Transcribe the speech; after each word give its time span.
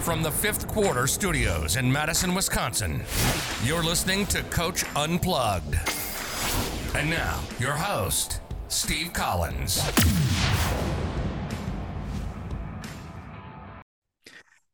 From 0.00 0.22
the 0.22 0.30
fifth 0.30 0.66
quarter 0.66 1.06
studios 1.06 1.76
in 1.76 1.92
Madison, 1.92 2.34
Wisconsin, 2.34 3.02
you're 3.62 3.84
listening 3.84 4.24
to 4.26 4.42
Coach 4.44 4.82
Unplugged. 4.96 5.76
And 6.94 7.10
now, 7.10 7.38
your 7.58 7.72
host, 7.72 8.40
Steve 8.68 9.12
Collins. 9.12 9.82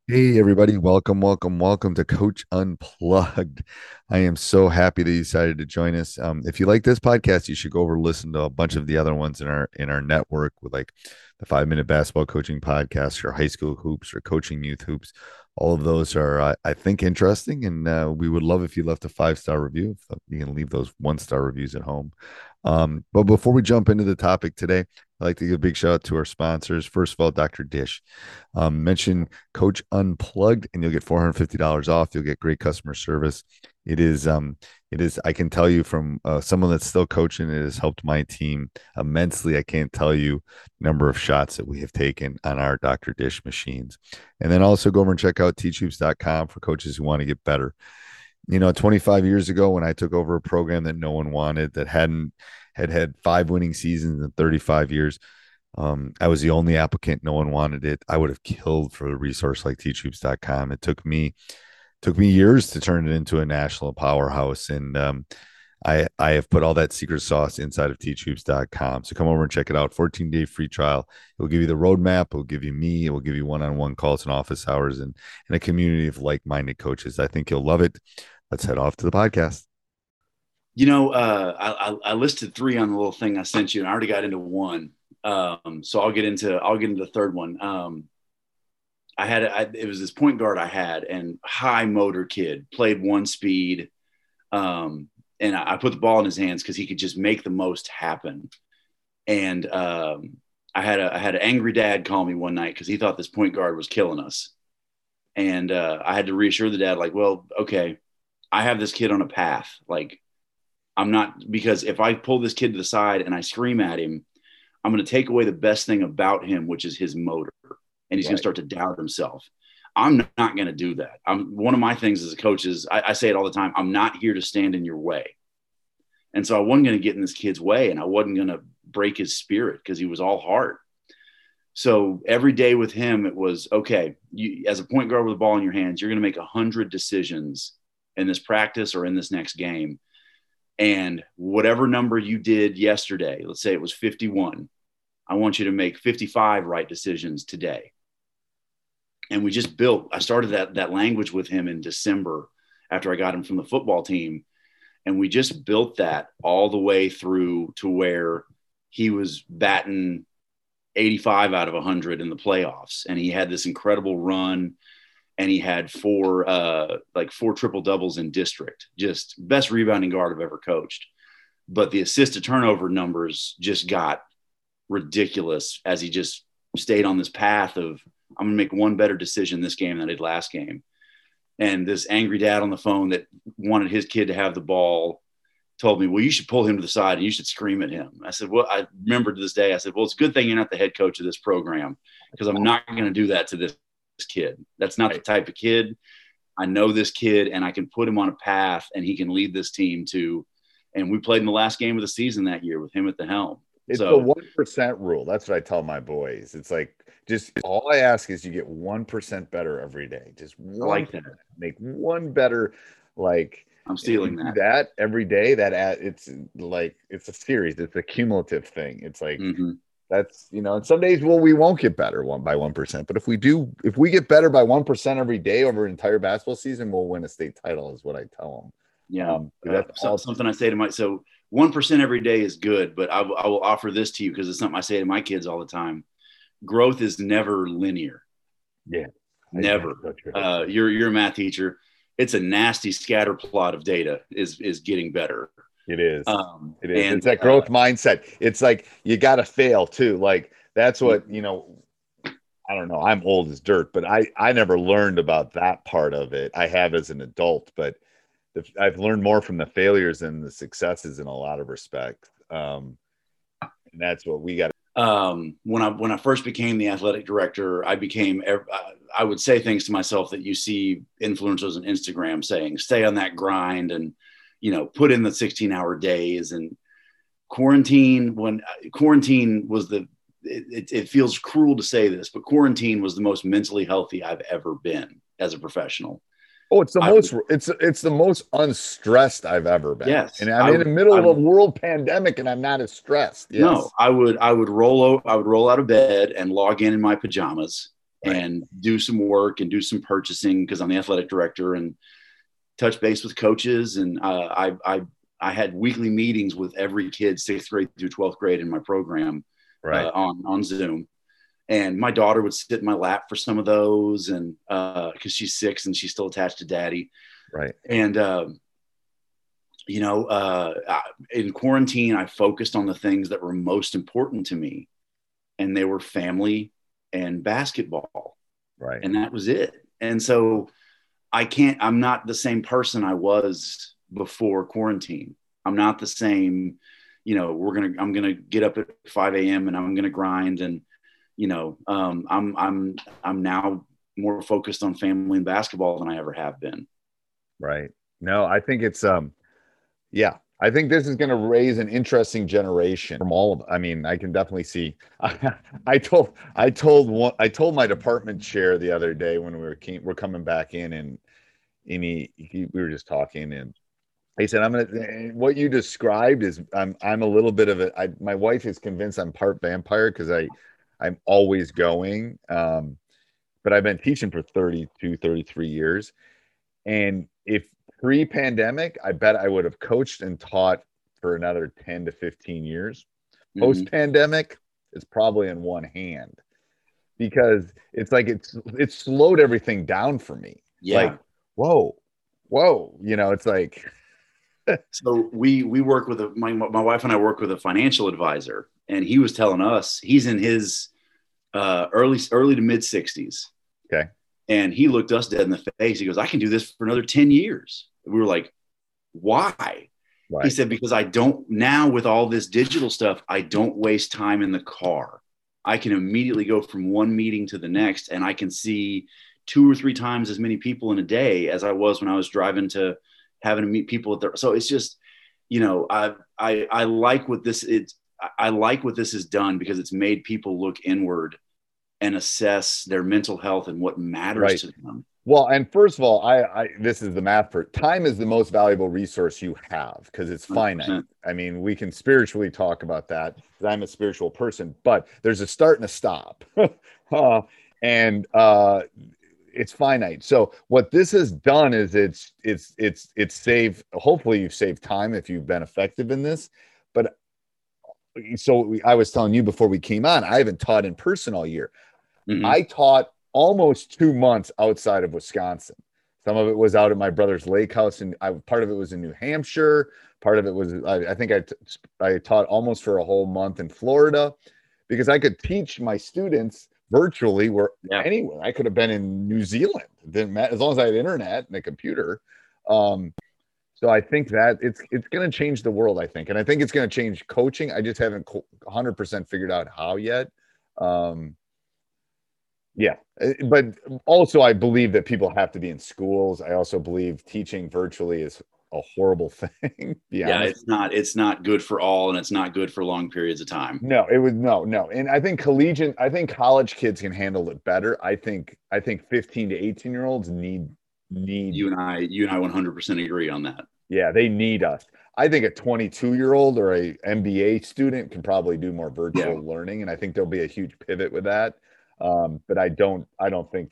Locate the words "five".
11.45-11.67, 19.09-19.37, 53.23-53.49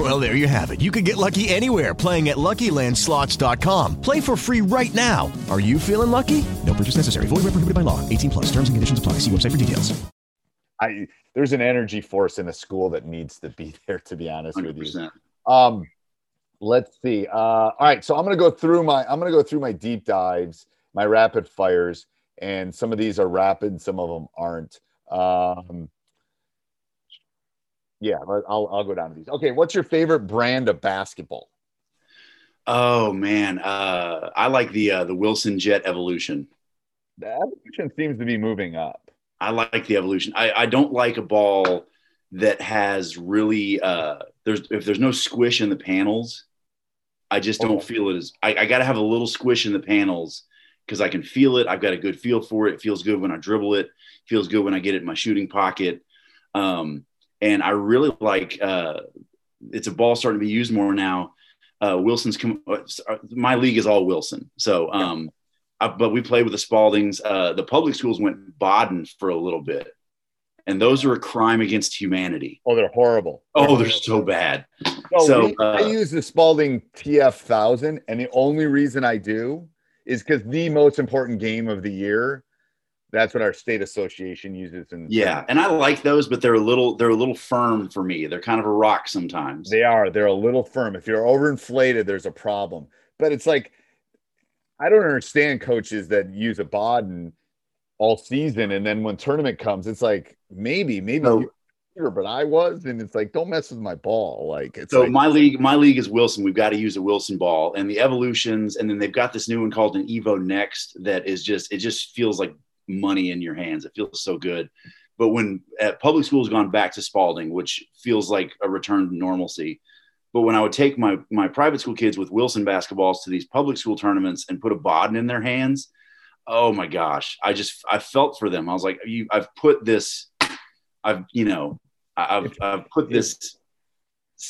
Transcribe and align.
Well, 0.00 0.18
there 0.18 0.34
you 0.34 0.48
have 0.48 0.70
it. 0.70 0.80
You 0.80 0.90
can 0.90 1.04
get 1.04 1.18
lucky 1.18 1.50
anywhere 1.50 1.92
playing 1.92 2.30
at 2.30 2.38
LuckyLandSlots.com. 2.38 4.00
Play 4.00 4.22
for 4.22 4.34
free 4.34 4.62
right 4.62 4.94
now. 4.94 5.30
Are 5.50 5.60
you 5.60 5.78
feeling 5.78 6.10
lucky? 6.10 6.42
No 6.64 6.72
purchase 6.72 6.96
necessary. 6.96 7.26
Void 7.26 7.42
where 7.42 7.50
prohibited 7.52 7.74
by 7.74 7.82
law. 7.82 8.00
18 8.08 8.30
plus. 8.30 8.46
Terms 8.46 8.70
and 8.70 8.76
conditions 8.76 8.98
apply. 8.98 9.14
See 9.18 9.30
website 9.30 9.50
for 9.50 9.58
details. 9.58 9.92
I 10.80 11.06
there's 11.34 11.52
an 11.52 11.60
energy 11.60 12.00
force 12.00 12.38
in 12.38 12.48
a 12.48 12.52
school 12.52 12.88
that 12.90 13.04
needs 13.04 13.38
to 13.40 13.50
be 13.50 13.74
there. 13.86 13.98
To 13.98 14.16
be 14.16 14.30
honest 14.30 14.56
100%. 14.56 14.78
with 14.78 14.94
you. 14.94 15.52
Um, 15.52 15.86
let's 16.62 16.98
see. 17.02 17.26
Uh, 17.26 17.36
all 17.36 17.74
right, 17.78 18.02
so 18.02 18.16
I'm 18.16 18.24
gonna 18.24 18.36
go 18.36 18.50
through 18.50 18.82
my 18.84 19.04
I'm 19.04 19.18
gonna 19.18 19.30
go 19.30 19.42
through 19.42 19.60
my 19.60 19.72
deep 19.72 20.06
dives, 20.06 20.64
my 20.94 21.04
rapid 21.04 21.46
fires, 21.46 22.06
and 22.38 22.74
some 22.74 22.90
of 22.90 22.96
these 22.96 23.18
are 23.18 23.28
rapid, 23.28 23.82
some 23.82 24.00
of 24.00 24.08
them 24.08 24.28
aren't. 24.34 24.80
Um, 25.10 25.90
yeah, 28.00 28.16
I'll 28.26 28.68
I'll 28.72 28.84
go 28.84 28.94
down 28.94 29.10
to 29.10 29.14
these. 29.14 29.28
Okay, 29.28 29.50
what's 29.50 29.74
your 29.74 29.84
favorite 29.84 30.20
brand 30.20 30.68
of 30.68 30.80
basketball? 30.80 31.50
Oh 32.66 33.12
man, 33.12 33.58
uh, 33.58 34.30
I 34.34 34.48
like 34.48 34.72
the 34.72 34.90
uh, 34.90 35.04
the 35.04 35.14
Wilson 35.14 35.58
Jet 35.58 35.82
Evolution. 35.84 36.48
The 37.18 37.28
evolution 37.28 37.92
seems 37.96 38.18
to 38.18 38.24
be 38.24 38.38
moving 38.38 38.76
up. 38.76 39.10
I 39.40 39.50
like 39.50 39.86
the 39.86 39.96
evolution. 39.96 40.32
I, 40.34 40.52
I 40.52 40.66
don't 40.66 40.92
like 40.92 41.16
a 41.16 41.22
ball 41.22 41.86
that 42.32 42.60
has 42.60 43.16
really 43.16 43.80
uh, 43.80 44.20
there's 44.44 44.62
if 44.70 44.84
there's 44.84 44.98
no 44.98 45.12
squish 45.12 45.60
in 45.60 45.68
the 45.68 45.76
panels, 45.76 46.44
I 47.30 47.40
just 47.40 47.60
don't 47.60 47.76
oh. 47.76 47.80
feel 47.80 48.08
it 48.10 48.16
as 48.16 48.32
I, 48.42 48.54
I 48.54 48.66
got 48.66 48.78
to 48.78 48.84
have 48.84 48.96
a 48.96 49.00
little 49.00 49.26
squish 49.26 49.66
in 49.66 49.72
the 49.72 49.80
panels 49.80 50.44
because 50.86 51.00
I 51.00 51.08
can 51.08 51.22
feel 51.22 51.58
it. 51.58 51.66
I've 51.66 51.80
got 51.80 51.92
a 51.92 51.98
good 51.98 52.18
feel 52.18 52.40
for 52.40 52.68
it. 52.68 52.74
It 52.74 52.80
feels 52.80 53.02
good 53.02 53.20
when 53.20 53.30
I 53.30 53.36
dribble 53.36 53.74
it. 53.74 53.90
Feels 54.26 54.48
good 54.48 54.64
when 54.64 54.74
I 54.74 54.78
get 54.78 54.94
it 54.94 55.02
in 55.02 55.06
my 55.06 55.14
shooting 55.14 55.48
pocket. 55.48 56.02
Um, 56.54 57.04
and 57.40 57.62
I 57.62 57.70
really 57.70 58.16
like. 58.20 58.58
Uh, 58.60 59.00
it's 59.72 59.86
a 59.86 59.92
ball 59.92 60.16
starting 60.16 60.40
to 60.40 60.44
be 60.44 60.50
used 60.50 60.72
more 60.72 60.94
now. 60.94 61.34
Uh, 61.80 61.98
Wilson's 61.98 62.36
com- 62.36 62.62
uh, 62.66 62.78
my 63.30 63.54
league 63.54 63.78
is 63.78 63.86
all 63.86 64.04
Wilson. 64.04 64.50
So, 64.58 64.92
um, 64.92 65.30
I, 65.80 65.88
but 65.88 66.10
we 66.10 66.20
play 66.20 66.42
with 66.42 66.52
the 66.52 66.58
Spaldings. 66.58 67.20
Uh, 67.24 67.54
the 67.54 67.62
public 67.62 67.94
schools 67.94 68.20
went 68.20 68.58
Baden 68.58 69.06
for 69.18 69.30
a 69.30 69.36
little 69.36 69.62
bit, 69.62 69.88
and 70.66 70.80
those 70.80 71.04
are 71.04 71.14
a 71.14 71.20
crime 71.20 71.62
against 71.62 71.98
humanity. 71.98 72.60
Oh, 72.66 72.76
they're 72.76 72.90
horrible. 72.92 73.42
Oh, 73.54 73.76
they're 73.76 73.90
so 73.90 74.20
bad. 74.20 74.66
So, 74.84 75.26
so 75.26 75.46
we, 75.46 75.56
uh, 75.58 75.72
I 75.72 75.80
use 75.80 76.10
the 76.10 76.22
Spalding 76.22 76.82
TF 76.96 77.34
thousand, 77.34 78.00
and 78.08 78.20
the 78.20 78.28
only 78.32 78.66
reason 78.66 79.04
I 79.04 79.16
do 79.16 79.66
is 80.04 80.22
because 80.22 80.42
the 80.44 80.68
most 80.68 80.98
important 80.98 81.38
game 81.38 81.68
of 81.68 81.82
the 81.82 81.92
year. 81.92 82.44
That's 83.12 83.34
what 83.34 83.42
our 83.42 83.52
state 83.52 83.82
association 83.82 84.54
uses. 84.54 84.92
And 84.92 85.10
yeah, 85.12 85.44
and 85.48 85.60
I 85.60 85.66
like 85.66 86.02
those, 86.02 86.28
but 86.28 86.40
they're 86.40 86.54
a 86.54 86.60
little 86.60 86.96
they're 86.96 87.10
a 87.10 87.14
little 87.14 87.34
firm 87.34 87.88
for 87.88 88.02
me. 88.02 88.26
They're 88.26 88.40
kind 88.40 88.60
of 88.60 88.66
a 88.66 88.70
rock 88.70 89.08
sometimes. 89.08 89.68
They 89.68 89.82
are. 89.82 90.10
They're 90.10 90.26
a 90.26 90.32
little 90.32 90.64
firm. 90.64 90.96
If 90.96 91.06
you're 91.06 91.24
overinflated, 91.24 92.06
there's 92.06 92.26
a 92.26 92.30
problem. 92.30 92.86
But 93.18 93.32
it's 93.32 93.46
like 93.46 93.72
I 94.78 94.88
don't 94.88 95.02
understand 95.02 95.60
coaches 95.60 96.08
that 96.08 96.32
use 96.32 96.58
a 96.58 96.64
Baden 96.64 97.32
all 97.98 98.16
season, 98.16 98.72
and 98.72 98.84
then 98.84 99.02
when 99.02 99.16
tournament 99.16 99.58
comes, 99.58 99.86
it's 99.86 100.02
like 100.02 100.38
maybe, 100.50 101.00
maybe. 101.00 101.24
So, 101.24 101.50
but 101.96 102.24
I 102.24 102.44
was, 102.44 102.86
and 102.86 103.02
it's 103.02 103.14
like, 103.14 103.32
don't 103.32 103.50
mess 103.50 103.70
with 103.70 103.80
my 103.80 103.94
ball. 103.94 104.48
Like, 104.48 104.78
it's 104.78 104.92
so 104.92 105.02
like, 105.02 105.10
my 105.10 105.26
league, 105.26 105.60
my 105.60 105.74
league 105.74 105.98
is 105.98 106.08
Wilson. 106.08 106.42
We've 106.44 106.54
got 106.54 106.70
to 106.70 106.78
use 106.78 106.96
a 106.96 107.02
Wilson 107.02 107.36
ball, 107.36 107.74
and 107.74 107.90
the 107.90 108.00
evolutions, 108.00 108.76
and 108.76 108.88
then 108.88 108.96
they've 108.98 109.12
got 109.12 109.34
this 109.34 109.50
new 109.50 109.60
one 109.60 109.70
called 109.70 109.96
an 109.96 110.06
Evo 110.06 110.42
Next 110.42 110.96
that 111.02 111.26
is 111.26 111.44
just, 111.44 111.70
it 111.72 111.78
just 111.78 112.14
feels 112.14 112.38
like 112.38 112.54
money 112.88 113.30
in 113.30 113.42
your 113.42 113.54
hands. 113.54 113.84
It 113.84 113.92
feels 113.94 114.22
so 114.22 114.38
good. 114.38 114.70
But 115.18 115.28
when 115.28 115.62
at 115.78 116.00
public 116.00 116.24
school 116.24 116.42
has 116.42 116.48
gone 116.48 116.70
back 116.70 116.94
to 116.94 117.02
Spalding, 117.02 117.50
which 117.50 117.84
feels 118.02 118.30
like 118.30 118.52
a 118.62 118.68
return 118.68 119.08
to 119.08 119.16
normalcy. 119.16 119.80
But 120.32 120.42
when 120.42 120.54
I 120.54 120.62
would 120.62 120.72
take 120.72 120.96
my 120.96 121.18
my 121.30 121.48
private 121.48 121.80
school 121.80 121.94
kids 121.94 122.16
with 122.16 122.30
Wilson 122.30 122.64
basketballs 122.64 123.24
to 123.24 123.30
these 123.30 123.46
public 123.46 123.76
school 123.76 123.96
tournaments 123.96 124.46
and 124.48 124.60
put 124.60 124.72
a 124.72 124.76
Baden 124.76 125.16
in 125.16 125.26
their 125.26 125.42
hands, 125.42 125.90
oh 126.46 126.72
my 126.72 126.86
gosh, 126.86 127.36
I 127.42 127.52
just 127.52 127.84
I 127.90 127.98
felt 127.98 128.38
for 128.38 128.48
them. 128.48 128.68
I 128.68 128.72
was 128.72 128.84
like, 128.84 129.00
you, 129.04 129.26
I've 129.30 129.54
put 129.56 129.84
this, 129.84 130.26
I've 131.04 131.24
you 131.32 131.44
know, 131.44 131.78
I've 132.16 132.56
I've 132.60 132.88
put 132.88 133.10
this 133.10 133.56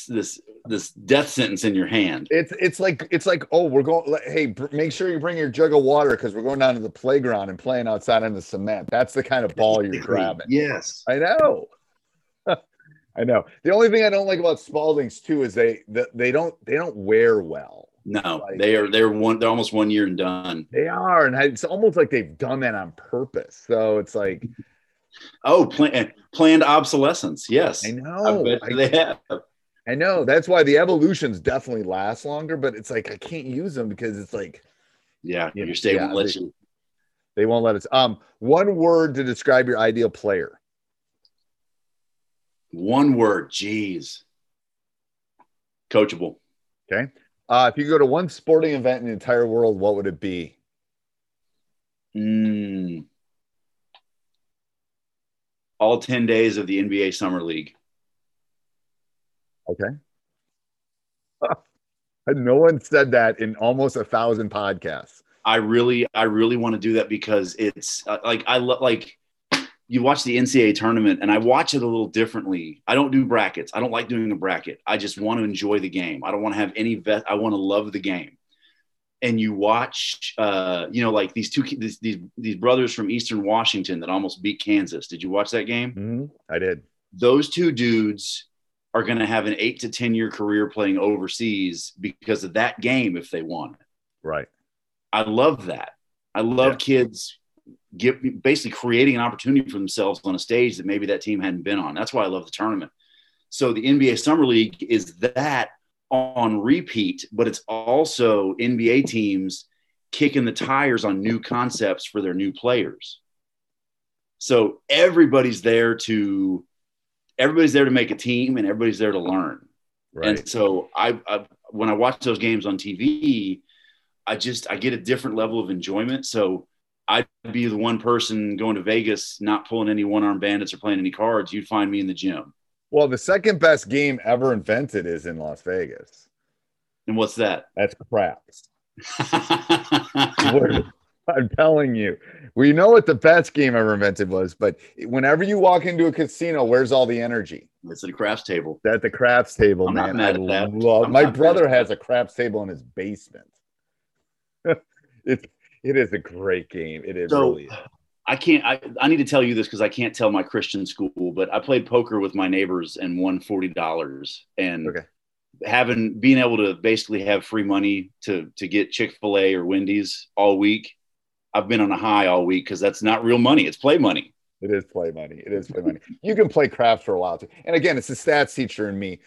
this 0.07 0.39
this 0.65 0.91
death 0.91 1.27
sentence 1.27 1.63
in 1.63 1.75
your 1.75 1.87
hand. 1.87 2.27
It's 2.29 2.51
it's 2.59 2.79
like 2.79 3.07
it's 3.11 3.25
like 3.25 3.43
oh 3.51 3.65
we're 3.65 3.83
going 3.83 4.15
hey 4.25 4.47
br- 4.47 4.67
make 4.71 4.91
sure 4.91 5.09
you 5.09 5.19
bring 5.19 5.37
your 5.37 5.49
jug 5.49 5.73
of 5.73 5.83
water 5.83 6.11
because 6.11 6.33
we're 6.33 6.43
going 6.43 6.59
down 6.59 6.75
to 6.75 6.79
the 6.79 6.89
playground 6.89 7.49
and 7.49 7.57
playing 7.57 7.87
outside 7.87 8.23
in 8.23 8.33
the 8.33 8.41
cement. 8.41 8.89
That's 8.89 9.13
the 9.13 9.23
kind 9.23 9.45
of 9.45 9.55
ball 9.55 9.83
you're 9.83 10.01
grabbing. 10.01 10.47
Yes, 10.49 11.03
I 11.07 11.15
know. 11.15 11.67
I 12.47 13.23
know. 13.23 13.45
The 13.63 13.73
only 13.73 13.89
thing 13.89 14.03
I 14.03 14.09
don't 14.09 14.27
like 14.27 14.39
about 14.39 14.57
Spaldings 14.57 15.21
too 15.21 15.43
is 15.43 15.53
they 15.53 15.79
they 15.87 16.31
don't 16.31 16.53
they 16.65 16.75
don't 16.75 16.95
wear 16.95 17.41
well. 17.41 17.89
No, 18.05 18.43
like, 18.47 18.57
they 18.57 18.75
are 18.75 18.89
they're 18.89 19.09
one 19.09 19.39
they're 19.39 19.49
almost 19.49 19.73
one 19.73 19.91
year 19.91 20.05
and 20.05 20.17
done. 20.17 20.67
They 20.71 20.87
are, 20.87 21.25
and 21.25 21.35
it's 21.35 21.63
almost 21.63 21.97
like 21.97 22.09
they've 22.09 22.37
done 22.37 22.61
that 22.61 22.73
on 22.73 22.93
purpose. 22.93 23.63
So 23.67 23.99
it's 23.99 24.15
like, 24.15 24.47
oh, 25.45 25.67
plan, 25.67 25.93
eh, 25.93 26.07
planned 26.33 26.63
obsolescence. 26.63 27.49
Yes, 27.49 27.85
I 27.85 27.91
know. 27.91 28.57
I 28.63 28.73
they 28.73 28.89
have. 28.89 29.19
I 29.87 29.95
know. 29.95 30.25
That's 30.25 30.47
why 30.47 30.63
the 30.63 30.77
evolutions 30.77 31.39
definitely 31.39 31.83
last 31.83 32.25
longer. 32.25 32.57
But 32.57 32.75
it's 32.75 32.91
like 32.91 33.11
I 33.11 33.17
can't 33.17 33.45
use 33.45 33.73
them 33.73 33.89
because 33.89 34.17
it's 34.17 34.33
like, 34.33 34.63
yeah, 35.23 35.49
your 35.55 35.73
state 35.75 35.95
yeah, 35.95 36.05
won't 36.05 36.15
let 36.15 36.35
you. 36.35 36.53
They 37.35 37.45
won't 37.45 37.63
let 37.63 37.75
us. 37.75 37.87
Um, 37.91 38.19
one 38.39 38.75
word 38.75 39.15
to 39.15 39.23
describe 39.23 39.67
your 39.67 39.79
ideal 39.79 40.09
player. 40.09 40.59
One 42.71 43.15
word, 43.15 43.49
geez. 43.51 44.23
Coachable. 45.89 46.37
Okay. 46.91 47.11
Uh, 47.49 47.69
if 47.73 47.81
you 47.81 47.89
go 47.89 47.97
to 47.97 48.05
one 48.05 48.29
sporting 48.29 48.75
event 48.75 49.01
in 49.01 49.07
the 49.07 49.13
entire 49.13 49.45
world, 49.45 49.79
what 49.79 49.95
would 49.95 50.07
it 50.07 50.19
be? 50.19 50.57
Mm. 52.15 53.05
All 55.79 55.99
10 55.99 56.25
days 56.25 56.57
of 56.57 56.67
the 56.67 56.81
NBA 56.81 57.13
Summer 57.13 57.41
League. 57.41 57.75
Okay. 59.71 59.95
no 62.27 62.55
one 62.55 62.79
said 62.81 63.11
that 63.11 63.39
in 63.39 63.55
almost 63.55 63.95
a 63.95 64.03
thousand 64.03 64.51
podcasts. 64.51 65.21
I 65.43 65.55
really, 65.55 66.05
I 66.13 66.23
really 66.23 66.57
want 66.57 66.73
to 66.73 66.79
do 66.79 66.93
that 66.93 67.09
because 67.09 67.55
it's 67.57 68.05
uh, 68.07 68.19
like, 68.23 68.43
I 68.45 68.57
love, 68.57 68.81
like, 68.81 69.17
you 69.87 70.01
watch 70.01 70.23
the 70.23 70.37
NCAA 70.37 70.73
tournament, 70.75 71.19
and 71.21 71.29
I 71.29 71.37
watch 71.37 71.73
it 71.73 71.81
a 71.81 71.85
little 71.85 72.07
differently. 72.07 72.81
I 72.87 72.95
don't 72.95 73.11
do 73.11 73.25
brackets. 73.25 73.73
I 73.73 73.81
don't 73.81 73.91
like 73.91 74.07
doing 74.07 74.31
a 74.31 74.35
bracket. 74.35 74.79
I 74.87 74.95
just 74.95 75.19
want 75.19 75.39
to 75.39 75.43
enjoy 75.43 75.79
the 75.79 75.89
game. 75.89 76.23
I 76.23 76.31
don't 76.31 76.41
want 76.41 76.55
to 76.55 76.59
have 76.61 76.71
any 76.77 76.95
vet. 76.95 77.29
I 77.29 77.33
want 77.33 77.51
to 77.51 77.57
love 77.57 77.91
the 77.91 77.99
game. 77.99 78.37
And 79.21 79.37
you 79.37 79.53
watch, 79.53 80.33
uh, 80.37 80.85
you 80.91 81.03
know, 81.03 81.11
like 81.11 81.33
these 81.33 81.49
two 81.49 81.63
these, 81.63 81.99
these 81.99 82.19
these 82.37 82.55
brothers 82.55 82.93
from 82.93 83.11
Eastern 83.11 83.43
Washington 83.43 83.99
that 83.99 84.09
almost 84.09 84.41
beat 84.41 84.61
Kansas. 84.61 85.07
Did 85.07 85.21
you 85.21 85.29
watch 85.29 85.51
that 85.51 85.65
game? 85.65 85.91
Mm-hmm. 85.91 86.25
I 86.49 86.57
did. 86.57 86.83
Those 87.11 87.49
two 87.49 87.73
dudes 87.73 88.45
are 88.93 89.03
going 89.03 89.19
to 89.19 89.25
have 89.25 89.45
an 89.45 89.55
eight 89.57 89.81
to 89.81 89.89
ten 89.89 90.13
year 90.13 90.29
career 90.29 90.69
playing 90.69 90.97
overseas 90.97 91.93
because 91.99 92.43
of 92.43 92.53
that 92.53 92.79
game 92.81 93.17
if 93.17 93.29
they 93.29 93.41
won. 93.41 93.77
Right. 94.23 94.47
I 95.13 95.23
love 95.23 95.67
that. 95.67 95.91
I 96.33 96.41
love 96.41 96.73
yeah. 96.73 96.77
kids 96.77 97.37
get 97.97 98.41
basically 98.41 98.71
creating 98.71 99.15
an 99.15 99.21
opportunity 99.21 99.69
for 99.69 99.77
themselves 99.77 100.21
on 100.23 100.35
a 100.35 100.39
stage 100.39 100.77
that 100.77 100.85
maybe 100.85 101.07
that 101.07 101.21
team 101.21 101.41
hadn't 101.41 101.63
been 101.63 101.79
on. 101.79 101.93
That's 101.93 102.13
why 102.13 102.23
I 102.23 102.27
love 102.27 102.45
the 102.45 102.51
tournament. 102.51 102.91
So 103.49 103.73
the 103.73 103.83
NBA 103.83 104.17
Summer 104.19 104.45
League 104.45 104.81
is 104.81 105.17
that 105.17 105.71
on 106.09 106.61
repeat, 106.61 107.25
but 107.31 107.47
it's 107.47 107.61
also 107.67 108.53
NBA 108.55 109.05
teams 109.05 109.65
kicking 110.11 110.45
the 110.45 110.51
tires 110.51 111.05
on 111.05 111.21
new 111.21 111.39
concepts 111.39 112.05
for 112.05 112.21
their 112.21 112.33
new 112.33 112.53
players. 112.53 113.19
So 114.37 114.81
everybody's 114.89 115.61
there 115.61 115.95
to 115.95 116.65
everybody's 117.41 117.73
there 117.73 117.85
to 117.85 117.91
make 117.91 118.11
a 118.11 118.15
team 118.15 118.57
and 118.57 118.67
everybody's 118.67 118.99
there 118.99 119.11
to 119.11 119.19
learn. 119.19 119.67
Right. 120.13 120.39
And 120.39 120.47
so 120.47 120.89
I, 120.95 121.19
I 121.27 121.45
when 121.69 121.89
I 121.89 121.93
watch 121.93 122.19
those 122.19 122.37
games 122.37 122.65
on 122.65 122.77
TV, 122.77 123.61
I 124.27 124.35
just 124.35 124.69
I 124.69 124.77
get 124.77 124.93
a 124.93 124.97
different 124.97 125.35
level 125.35 125.59
of 125.59 125.69
enjoyment. 125.69 126.25
So 126.25 126.67
I'd 127.07 127.27
be 127.51 127.65
the 127.65 127.77
one 127.77 127.99
person 127.99 128.57
going 128.57 128.75
to 128.75 128.83
Vegas, 128.83 129.41
not 129.41 129.67
pulling 129.67 129.89
any 129.89 130.03
one 130.03 130.23
arm 130.23 130.39
bandits 130.39 130.73
or 130.73 130.77
playing 130.77 130.99
any 130.99 131.11
cards. 131.11 131.51
You'd 131.51 131.67
find 131.67 131.89
me 131.89 131.99
in 131.99 132.07
the 132.07 132.13
gym. 132.13 132.53
Well, 132.91 133.07
the 133.07 133.17
second 133.17 133.59
best 133.59 133.89
game 133.89 134.19
ever 134.23 134.53
invented 134.53 135.05
is 135.05 135.25
in 135.25 135.37
Las 135.37 135.61
Vegas. 135.61 136.27
And 137.07 137.17
what's 137.17 137.35
that? 137.35 137.65
That's 137.75 137.95
craps. 138.09 138.69
I'm 141.35 141.49
telling 141.49 141.95
you, 141.95 142.17
we 142.55 142.73
know 142.73 142.89
what 142.89 143.05
the 143.05 143.15
best 143.15 143.53
game 143.53 143.75
ever 143.75 143.93
invented 143.93 144.29
was, 144.29 144.53
but 144.53 144.77
whenever 145.05 145.43
you 145.43 145.57
walk 145.57 145.85
into 145.85 146.07
a 146.07 146.11
casino, 146.11 146.63
where's 146.63 146.91
all 146.91 147.05
the 147.05 147.21
energy? 147.21 147.69
It's 147.85 148.03
at 148.03 148.09
a 148.09 148.13
craps 148.13 148.43
table. 148.43 148.79
At 148.85 149.01
the 149.01 149.09
craps 149.09 149.55
table, 149.55 149.87
I'm 149.87 149.95
man. 149.95 150.19
I. 150.19 150.65
Love, 150.65 151.09
my 151.09 151.25
brother 151.25 151.67
has 151.67 151.89
a 151.89 151.95
craps 151.95 152.33
table 152.33 152.61
in 152.63 152.69
his 152.69 152.83
basement. 152.83 153.47
it's 155.25 155.45
it 155.83 155.97
is 155.97 156.13
a 156.13 156.19
great 156.19 156.69
game. 156.69 157.03
It 157.05 157.17
is 157.17 157.31
so, 157.31 157.51
really 157.51 157.65
is. 157.65 157.73
I 158.27 158.35
can't. 158.35 158.63
I, 158.63 158.79
I 158.99 159.07
need 159.07 159.17
to 159.17 159.25
tell 159.25 159.41
you 159.41 159.55
this 159.55 159.67
because 159.67 159.81
I 159.81 159.89
can't 159.89 160.15
tell 160.15 160.31
my 160.31 160.43
Christian 160.43 160.85
school, 160.85 161.33
but 161.33 161.51
I 161.51 161.59
played 161.59 161.87
poker 161.87 162.19
with 162.19 162.35
my 162.35 162.47
neighbors 162.47 162.97
and 162.97 163.19
won 163.19 163.39
forty 163.39 163.67
dollars. 163.67 164.45
And 164.57 164.89
okay. 164.89 165.05
having 165.65 166.19
being 166.19 166.37
able 166.37 166.57
to 166.57 166.75
basically 166.75 167.23
have 167.23 167.45
free 167.45 167.63
money 167.63 168.11
to 168.21 168.51
to 168.57 168.67
get 168.67 168.91
Chick 168.91 169.17
Fil 169.19 169.37
A 169.37 169.55
or 169.55 169.65
Wendy's 169.65 170.27
all 170.37 170.59
week, 170.59 170.91
I've 171.53 171.67
been 171.67 171.81
on 171.81 171.91
a 171.91 171.97
high 171.97 172.27
all 172.27 172.45
week 172.45 172.65
because 172.65 172.79
that's 172.79 173.03
not 173.03 173.23
real 173.23 173.37
money; 173.37 173.65
it's 173.65 173.77
play 173.77 173.97
money. 173.97 174.33
It 174.61 174.71
is 174.71 174.85
play 174.85 175.11
money. 175.11 175.41
It 175.45 175.51
is 175.51 175.67
play 175.67 175.81
money. 175.81 175.99
You 176.21 176.35
can 176.35 176.47
play 176.47 176.67
craps 176.67 177.03
for 177.03 177.13
a 177.13 177.19
while 177.19 177.37
too. 177.37 177.47
And 177.65 177.75
again, 177.75 177.97
it's 177.97 178.07
the 178.07 178.13
stats 178.13 178.53
teacher 178.53 178.89
and 178.89 178.99
me. 178.99 179.19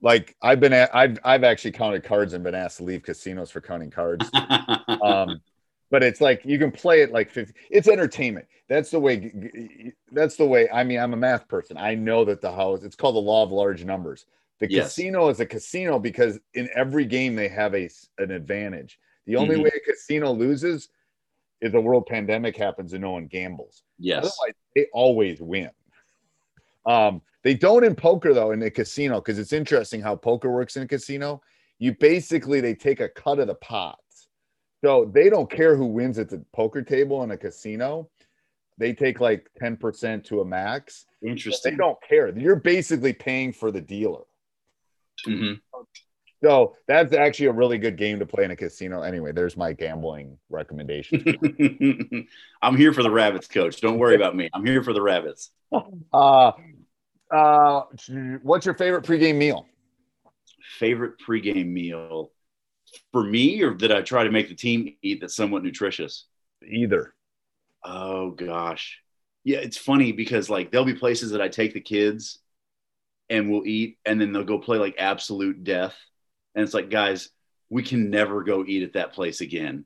Like 0.00 0.36
I've 0.42 0.58
been, 0.58 0.72
at, 0.72 0.94
I've 0.94 1.18
I've 1.24 1.44
actually 1.44 1.72
counted 1.72 2.02
cards 2.02 2.32
and 2.32 2.42
been 2.42 2.54
asked 2.54 2.78
to 2.78 2.84
leave 2.84 3.02
casinos 3.02 3.50
for 3.50 3.60
counting 3.60 3.90
cards. 3.90 4.28
um, 5.02 5.40
but 5.92 6.02
it's 6.02 6.20
like 6.20 6.40
you 6.44 6.58
can 6.58 6.72
play 6.72 7.02
it 7.02 7.12
like 7.12 7.30
50 7.30 7.54
it's 7.70 7.86
entertainment 7.86 8.46
that's 8.68 8.90
the 8.90 8.98
way 8.98 9.92
that's 10.10 10.34
the 10.36 10.44
way 10.44 10.68
i 10.70 10.82
mean 10.82 10.98
i'm 10.98 11.12
a 11.12 11.16
math 11.16 11.46
person 11.46 11.76
i 11.76 11.94
know 11.94 12.24
that 12.24 12.40
the 12.40 12.50
house 12.50 12.82
it's 12.82 12.96
called 12.96 13.14
the 13.14 13.20
law 13.20 13.44
of 13.44 13.52
large 13.52 13.84
numbers 13.84 14.24
the 14.58 14.68
yes. 14.68 14.86
casino 14.86 15.28
is 15.28 15.38
a 15.38 15.46
casino 15.46 16.00
because 16.00 16.40
in 16.54 16.68
every 16.74 17.04
game 17.04 17.36
they 17.36 17.46
have 17.46 17.74
a 17.74 17.88
an 18.18 18.32
advantage 18.32 18.98
the 19.26 19.36
only 19.36 19.54
mm-hmm. 19.54 19.64
way 19.64 19.70
a 19.76 19.90
casino 19.90 20.32
loses 20.32 20.88
is 21.62 21.74
a 21.74 21.80
world 21.80 22.06
pandemic 22.06 22.56
happens 22.56 22.92
and 22.92 23.02
no 23.02 23.12
one 23.12 23.26
gambles 23.26 23.82
yes 23.98 24.18
otherwise 24.18 24.54
they 24.76 24.86
always 24.92 25.40
win 25.40 25.70
um 26.86 27.22
they 27.42 27.54
don't 27.54 27.84
in 27.84 27.94
poker 27.94 28.34
though 28.34 28.50
in 28.50 28.60
the 28.60 28.70
casino 28.70 29.20
because 29.20 29.38
it's 29.38 29.52
interesting 29.52 30.00
how 30.00 30.14
poker 30.14 30.50
works 30.50 30.76
in 30.76 30.82
a 30.82 30.88
casino 30.88 31.40
you 31.78 31.94
basically 31.94 32.60
they 32.60 32.74
take 32.74 33.00
a 33.00 33.08
cut 33.08 33.38
of 33.38 33.46
the 33.46 33.54
pot 33.54 33.98
so 34.84 35.10
they 35.12 35.30
don't 35.30 35.50
care 35.50 35.76
who 35.76 35.86
wins 35.86 36.18
at 36.18 36.28
the 36.28 36.44
poker 36.52 36.82
table 36.82 37.22
in 37.22 37.30
a 37.30 37.36
casino. 37.36 38.10
They 38.78 38.92
take 38.92 39.20
like 39.20 39.48
10% 39.60 40.24
to 40.24 40.40
a 40.40 40.44
max. 40.44 41.06
Interesting. 41.24 41.72
They 41.72 41.76
don't 41.76 41.98
care. 42.08 42.36
You're 42.36 42.56
basically 42.56 43.12
paying 43.12 43.52
for 43.52 43.70
the 43.70 43.80
dealer. 43.80 44.24
Mm-hmm. 45.26 45.80
So 46.42 46.76
that's 46.88 47.12
actually 47.12 47.46
a 47.46 47.52
really 47.52 47.78
good 47.78 47.96
game 47.96 48.18
to 48.18 48.26
play 48.26 48.44
in 48.44 48.50
a 48.50 48.56
casino. 48.56 49.02
Anyway, 49.02 49.30
there's 49.32 49.56
my 49.56 49.72
gambling 49.72 50.38
recommendation. 50.50 51.24
I'm 52.62 52.76
here 52.76 52.92
for 52.92 53.04
the 53.04 53.10
rabbits, 53.10 53.46
coach. 53.46 53.80
Don't 53.80 53.98
worry 53.98 54.16
about 54.16 54.34
me. 54.34 54.50
I'm 54.52 54.66
here 54.66 54.82
for 54.82 54.92
the 54.92 55.02
rabbits. 55.02 55.50
Uh, 56.12 56.52
uh, 57.30 57.84
what's 58.42 58.66
your 58.66 58.74
favorite 58.74 59.04
pregame 59.04 59.36
meal? 59.36 59.66
Favorite 60.78 61.14
pregame 61.26 61.68
meal 61.68 62.30
for 63.10 63.24
me, 63.24 63.62
or 63.62 63.72
did 63.72 63.90
I 63.90 64.02
try 64.02 64.24
to 64.24 64.30
make 64.30 64.48
the 64.48 64.54
team 64.54 64.94
eat 65.00 65.22
that's 65.22 65.34
somewhat 65.34 65.62
nutritious? 65.62 66.26
Either. 66.62 67.14
Oh 67.82 68.30
gosh. 68.32 69.00
Yeah, 69.44 69.58
it's 69.58 69.78
funny 69.78 70.12
because 70.12 70.50
like 70.50 70.70
there'll 70.70 70.84
be 70.84 70.94
places 70.94 71.30
that 71.30 71.40
I 71.40 71.48
take 71.48 71.72
the 71.72 71.80
kids 71.80 72.38
and 73.30 73.50
we'll 73.50 73.66
eat 73.66 73.98
and 74.04 74.20
then 74.20 74.32
they'll 74.32 74.44
go 74.44 74.58
play 74.58 74.76
like 74.78 74.96
absolute 74.98 75.64
death. 75.64 75.96
And 76.54 76.62
it's 76.62 76.74
like, 76.74 76.90
guys, 76.90 77.28
we 77.68 77.82
can 77.82 78.10
never 78.10 78.42
go 78.42 78.64
eat 78.66 78.82
at 78.82 78.94
that 78.94 79.12
place 79.12 79.40
again, 79.40 79.84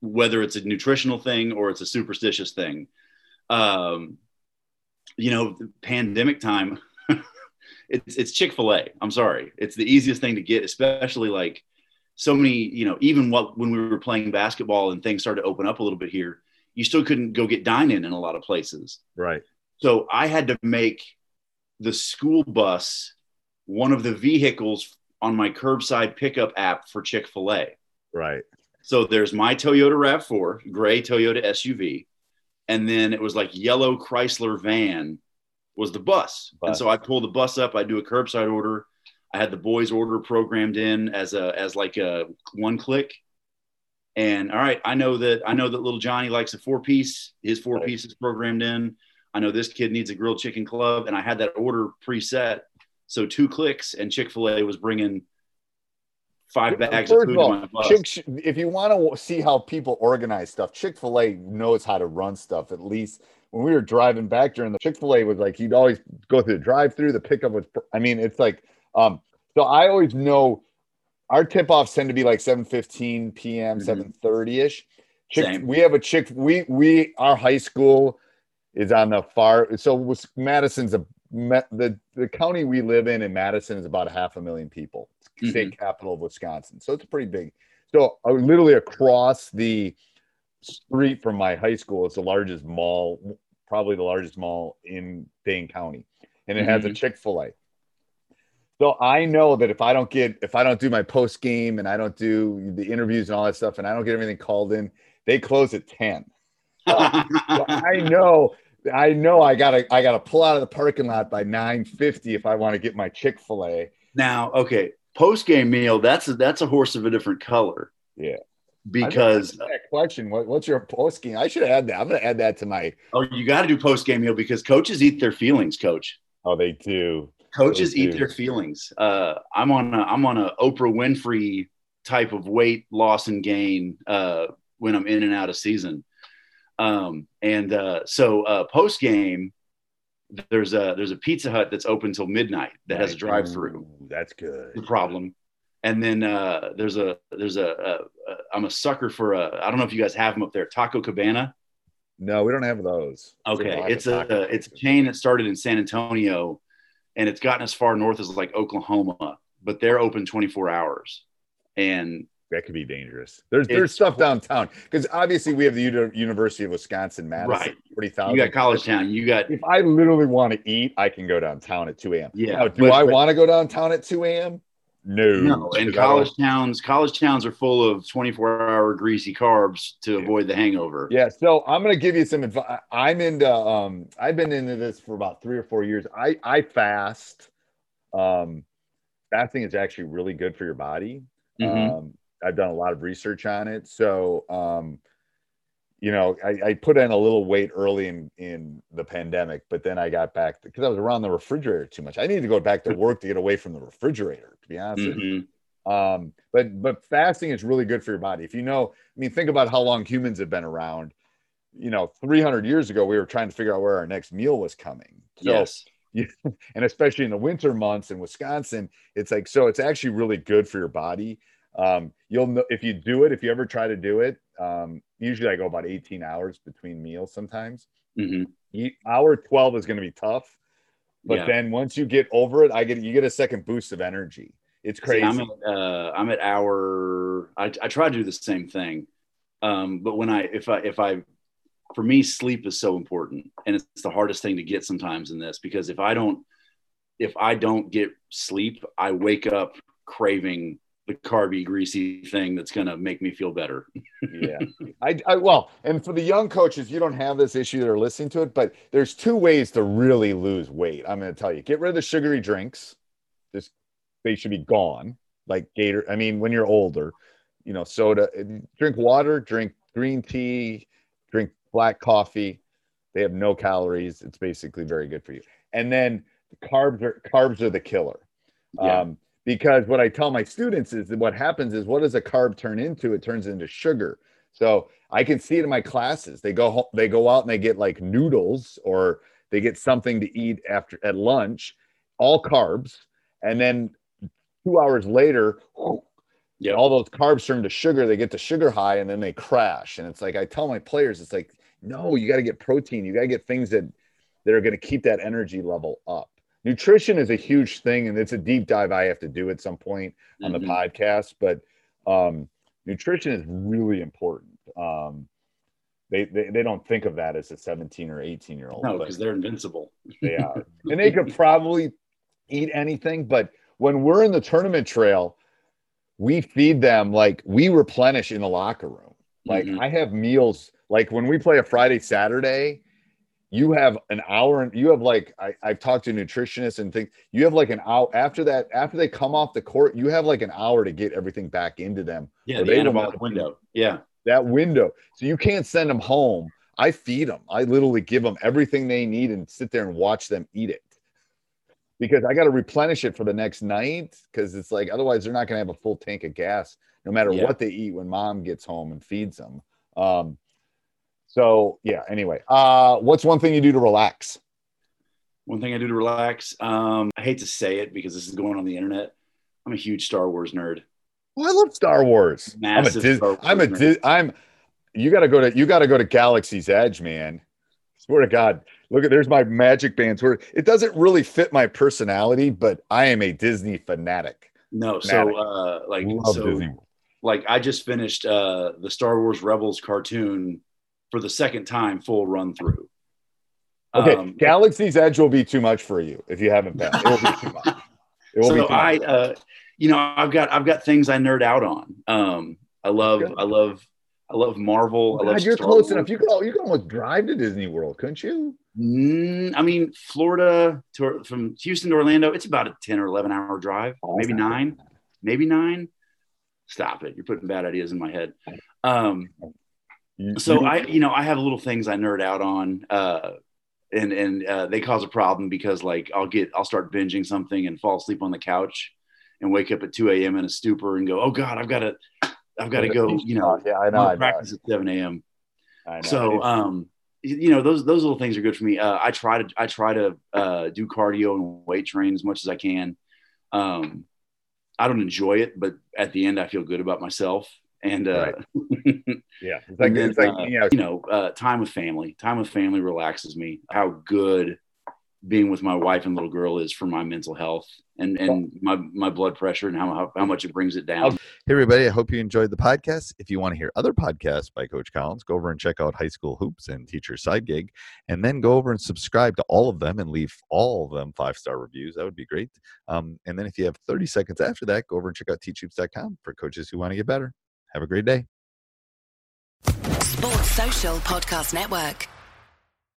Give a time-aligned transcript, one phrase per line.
[0.00, 2.88] whether it's a nutritional thing or it's a superstitious thing.
[3.48, 4.18] Um,
[5.16, 6.78] you know, pandemic time,
[7.88, 8.88] it's it's Chick Fil A.
[9.00, 11.62] I'm sorry, it's the easiest thing to get, especially like
[12.14, 15.46] so many, you know, even what when we were playing basketball and things started to
[15.46, 16.42] open up a little bit here,
[16.74, 18.98] you still couldn't go get dine in in a lot of places.
[19.16, 19.42] Right.
[19.78, 21.04] So I had to make
[21.78, 23.14] the school bus
[23.66, 27.76] one of the vehicles on my curbside pickup app for Chick fil A.
[28.12, 28.42] Right.
[28.82, 32.06] So there's my Toyota RAV4, gray Toyota SUV.
[32.68, 35.18] And then it was like yellow Chrysler van
[35.76, 36.54] was the bus.
[36.60, 36.68] bus.
[36.68, 38.86] And so I pull the bus up, I do a curbside order
[39.32, 43.14] I had the boys order programmed in as a as like a one click.
[44.16, 47.32] And all right, I know that I know that little Johnny likes a four piece.
[47.42, 48.96] His four piece is programmed in.
[49.34, 52.60] I know this kid needs a grilled chicken club, and I had that order preset.
[53.08, 55.22] So two clicks, and Chick Fil A was bringing
[56.46, 57.64] five bags First of food.
[57.64, 61.34] Of all, Chick, if you want to see how people organize stuff, Chick Fil A
[61.34, 62.70] knows how to run stuff.
[62.70, 65.72] At least when we were driving back during the Chick Fil A was like you'd
[65.72, 67.12] always go through the drive through.
[67.12, 68.62] The pickup was, I mean, it's like
[68.94, 69.20] um,
[69.54, 70.62] so I always know
[71.30, 74.10] our tip offs tend to be like 7 15 p.m., mm-hmm.
[74.22, 74.86] 7 ish.
[75.30, 78.18] Chick, we have a chick, we, we, our high school
[78.72, 83.78] is on the far, so Madison's a, the, the county we live in in Madison
[83.78, 85.08] is about a half a million people,
[85.40, 85.50] mm-hmm.
[85.50, 86.80] state capital of Wisconsin.
[86.80, 87.52] So it's pretty big.
[87.94, 89.94] So uh, literally across the
[90.62, 95.68] street from my high school, it's the largest mall, probably the largest mall in Dane
[95.68, 96.04] County.
[96.46, 96.70] And it mm-hmm.
[96.70, 96.94] has a mm-hmm.
[96.94, 97.48] Chick fil A.
[98.80, 101.80] So I know that if I don't get if I don't do my post game
[101.80, 104.36] and I don't do the interviews and all that stuff and I don't get everything
[104.36, 104.90] called in,
[105.26, 106.24] they close at 10.
[106.88, 108.54] so I know
[108.92, 112.46] I know I gotta I gotta pull out of the parking lot by 950 if
[112.46, 113.90] I want to get my Chick-fil-A.
[114.14, 115.98] Now, okay, post game meal.
[115.98, 117.92] That's a, that's a horse of a different color.
[118.16, 118.36] Yeah.
[118.90, 121.36] Because that question, what, what's your post game?
[121.36, 122.00] I should add that.
[122.00, 122.94] I'm gonna add that to my.
[123.12, 125.76] Oh, you got to do post game meal because coaches eat their feelings.
[125.76, 126.18] Coach.
[126.44, 127.30] Oh, they do.
[127.54, 128.18] Coaches They eat do.
[128.18, 128.92] their feelings.
[128.96, 131.68] Uh, I'm on a I'm on a Oprah Winfrey
[132.04, 134.46] type of weight loss and gain uh,
[134.78, 136.04] when I'm in and out of season.
[136.78, 139.52] Um, and uh, so uh, post game,
[140.50, 143.86] there's a there's a Pizza Hut that's open till midnight that has a drive through.
[144.08, 144.72] That's good.
[144.74, 145.34] The problem.
[145.82, 149.70] And then uh, there's a there's a, a, a I'm a sucker for a I
[149.70, 151.54] don't know if you guys have them up there Taco Cabana.
[152.18, 153.34] No, we don't have those.
[153.46, 156.60] Okay, it's a a, it's a chain that started in San Antonio,
[157.16, 161.24] and it's gotten as far north as like Oklahoma, but they're open 24 hours.
[161.76, 163.42] And that could be dangerous.
[163.50, 167.50] There's It's- there's stuff downtown because obviously we have the Uni- University of Wisconsin Madison,
[167.50, 167.76] Right.
[167.94, 168.36] forty thousand.
[168.36, 171.38] you got College Town, you got If I literally want to eat, I can go
[171.40, 172.30] downtown at two a.m.
[172.34, 174.60] Yeah, Now, do but- I want to go downtown at two a.m.?
[175.04, 175.40] No.
[175.40, 179.34] no, and because I don't- college towns college towns are full of 24 hour greasy
[179.34, 181.08] carbs to avoid the hangover.
[181.10, 182.80] Yeah, so I'm gonna give you some advice.
[182.90, 186.06] I'm into um I've been into this for about three or four years.
[186.16, 187.48] I I fast.
[188.12, 188.64] Um
[189.30, 191.22] fasting is actually really good for your body.
[191.60, 191.98] Mhm.
[191.98, 193.86] Um I've done a lot of research on it.
[193.86, 194.98] So um
[196.00, 199.82] you know, I, I put in a little weight early in in the pandemic, but
[199.82, 202.18] then I got back because I was around the refrigerator too much.
[202.18, 204.78] I needed to go back to work to get away from the refrigerator, to be
[204.78, 205.42] honest with you.
[205.42, 205.46] Mhm.
[205.88, 208.44] Um, but but fasting is really good for your body.
[208.44, 211.14] If you know, I mean, think about how long humans have been around.
[211.76, 214.58] You know, 300 years ago, we were trying to figure out where our next meal
[214.58, 215.22] was coming.
[215.42, 215.84] So, Yes.
[216.74, 219.66] and especially in the winter months in Wisconsin, it's like so.
[219.66, 221.38] It's actually really good for your body.
[221.76, 223.32] Um, you'll know if you do it.
[223.32, 227.02] If you ever try to do it, um, usually I go about 18 hours between
[227.02, 227.32] meals.
[227.32, 228.46] Sometimes Mhm.
[228.72, 230.56] You- hour 12 is going to be tough,
[231.24, 231.46] but Yeah.
[231.46, 234.52] then once you get over it, I get you get a second boost of energy.
[234.82, 235.24] It's See, crazy.
[235.24, 237.50] I'm at uh, I'm at hour.
[237.56, 239.06] I, I try to do the same thing,
[239.62, 241.22] um, but when I if I if I
[241.94, 245.38] for me sleep is so important, and it's the hardest thing to get sometimes in
[245.38, 246.44] this because if I don't
[247.18, 250.78] if I don't get sleep, I wake up craving
[251.08, 253.86] the carby greasy thing that's gonna make me feel better.
[254.32, 254.58] yeah
[255.02, 257.98] I, I well and for the young coaches you don't have this issue that are
[257.98, 261.52] listening to it but there's two ways to really lose weight i'm going to tell
[261.52, 262.94] you get rid of the sugary drinks
[263.54, 263.72] just
[264.24, 265.16] they should be gone
[265.46, 267.12] like gator i mean when you're older
[267.64, 268.28] you know soda
[268.78, 270.86] drink water drink green tea
[271.32, 272.60] drink black coffee
[273.14, 275.40] they have no calories it's basically very good for you
[275.72, 276.22] and then
[276.62, 278.20] carbs are carbs are the killer
[278.82, 279.00] Yeah.
[279.00, 279.16] um,
[279.48, 282.54] because what I tell my students is that what happens is what does a carb
[282.54, 283.14] turn into?
[283.14, 284.18] It turns into sugar.
[284.52, 286.42] So I can see it in my classes.
[286.42, 290.20] They go home, they go out and they get like noodles or they get something
[290.20, 291.74] to eat after at lunch,
[292.18, 292.94] all carbs,
[293.42, 293.88] and then
[294.66, 295.60] two hours later,
[296.58, 296.74] Yeah.
[296.74, 298.06] all those carbs turn to sugar.
[298.06, 299.98] They get the sugar high and then they crash.
[299.98, 303.06] And it's like I tell my players, it's like no, you got to get protein.
[303.06, 303.90] You got to get things that
[304.44, 306.28] that are going to keep that energy level up.
[306.64, 309.60] Nutrition is a huge thing, and it's a deep dive I have to do at
[309.60, 310.66] some point on the Mhm.
[310.66, 311.34] podcast.
[311.38, 311.60] But
[312.06, 312.48] um,
[312.86, 314.58] nutrition is really important.
[314.76, 315.28] Um,
[316.10, 318.82] they, they they don't think of that as a 17 or 18 year old.
[318.82, 319.92] No, because they're invincible.
[320.22, 321.92] they are, and they could probably
[322.48, 323.26] eat anything.
[323.26, 325.36] But when we're in the tournament trail,
[326.16, 329.14] we feed them like we replenish in the locker room.
[329.46, 329.78] Like Mhm.
[329.80, 332.80] I have meals like when we play a Friday Saturday,
[333.50, 337.10] you have an hour and you have like I, I've talked to nutritionists and think
[337.32, 340.26] you have like an hour after that after they come off the court, you have
[340.26, 342.28] like an hour to get everything back into them.
[342.44, 343.58] Yeah, the window.
[343.72, 343.98] Yeah.
[344.26, 344.90] that window.
[345.16, 346.50] So you can't send them home.
[346.76, 347.40] I feed them.
[347.48, 350.82] I literally give them everything they need and sit there and watch them eat it.
[351.98, 355.32] Because I got to replenish it for the next night because it's like otherwise they're
[355.32, 357.44] not going to have a full tank of gas no matter Yeah.
[357.44, 359.62] what they eat when mom gets home and feeds them.
[359.96, 360.36] Um,
[361.38, 364.40] so yeah, anyway, uh, what's one thing you do to relax?
[365.44, 368.34] One thing I do to relax, um, I hate to say it because this is
[368.34, 369.14] going on the internet.
[369.64, 370.82] I'm a huge Star Wars nerd.
[371.36, 372.56] Well, I love Star Wars.
[372.58, 373.66] Massive I'm a Dis- Star Wars I'm a.
[373.68, 374.32] Dis- I'm
[374.94, 377.40] you got to go to you got to go to Galaxy's Edge, man.
[377.98, 380.20] Swear to God, look at there's my magic bands.
[380.20, 384.50] Where it doesn't really fit my personality, but I am a Disney fanatic.
[384.72, 385.34] No, Fanatic.
[385.34, 386.70] so uh, like Love so, Disney.
[387.22, 390.62] like I just finished uh, the Star Wars Rebels cartoon
[391.10, 392.88] for the second time, full run through.
[393.94, 396.90] Okay, Um, Galaxy's Edge will be too much for you if you haven't been.
[396.94, 397.76] It will be too much.
[398.34, 399.08] It will be so too I, much.
[399.08, 399.34] uh,
[399.78, 401.94] you know, I've got I've got things I nerd out on.
[402.06, 403.34] Um, I love Good.
[403.38, 403.84] I love
[404.30, 405.18] I love Marvel.
[405.20, 405.92] I love God, you're Star close Wars.
[405.92, 406.08] enough.
[406.10, 408.54] You could you could almost drive to Disney World, couldn't you?
[408.78, 413.32] Mm, I mean, Florida to from Houston to Orlando, it's about a 10 or 11
[413.32, 414.76] hour drive, maybe nine,
[415.22, 415.88] maybe nine.
[416.66, 417.16] Stop it.
[417.16, 418.34] You're putting bad ideas in my head.
[418.84, 419.30] Um,
[420.38, 423.30] so I, you know, I have little things I nerd out on, uh,
[423.92, 427.66] and, and, uh, they cause a problem because like I'll get, I'll start binging something
[427.66, 428.92] and fall asleep on the couch
[429.40, 430.36] and wake up at 2 a.m.
[430.36, 431.96] in a stupor and go, Oh God, I've got to,
[432.60, 434.02] I've got to go, you know, yeah, I know.
[434.02, 434.16] I know.
[434.16, 435.22] practice at 7 a.m.
[436.02, 436.86] So, um,
[437.22, 438.78] you know, those those little things are good for me.
[438.78, 442.44] Uh, I try to I try to uh, do cardio and weight train as much
[442.44, 442.96] as I can.
[443.52, 444.04] Um,
[444.78, 447.48] I don't enjoy it, but at the end, I feel good about myself.
[447.82, 448.32] And uh,
[448.84, 452.16] yeah, it's like, then, it's like uh, you know, you know, uh, time with family.
[452.18, 453.60] Time with family relaxes me.
[453.70, 454.58] How good
[455.26, 457.66] being with my wife and little girl is for my mental health
[457.98, 461.12] and and my my blood pressure and how how, how much it brings it down.
[461.12, 461.18] Hey,
[461.52, 463.14] everybody, I hope you enjoyed the podcast.
[463.18, 465.94] If you want to hear other podcasts by Coach Collins, go over and check out
[465.94, 467.70] High School Hoops and Teacher Side Gig,
[468.08, 471.12] and then go over and subscribe to all of them and leave all of them
[471.16, 471.96] five star reviews.
[471.96, 472.50] That would be great.
[472.86, 475.40] Um, and then if you have 30 seconds after that, go over and check out
[475.40, 477.34] teachhoops.com for coaches who want to get better.
[477.72, 478.26] Have a great day.
[480.00, 482.08] Sports Social Podcast Network.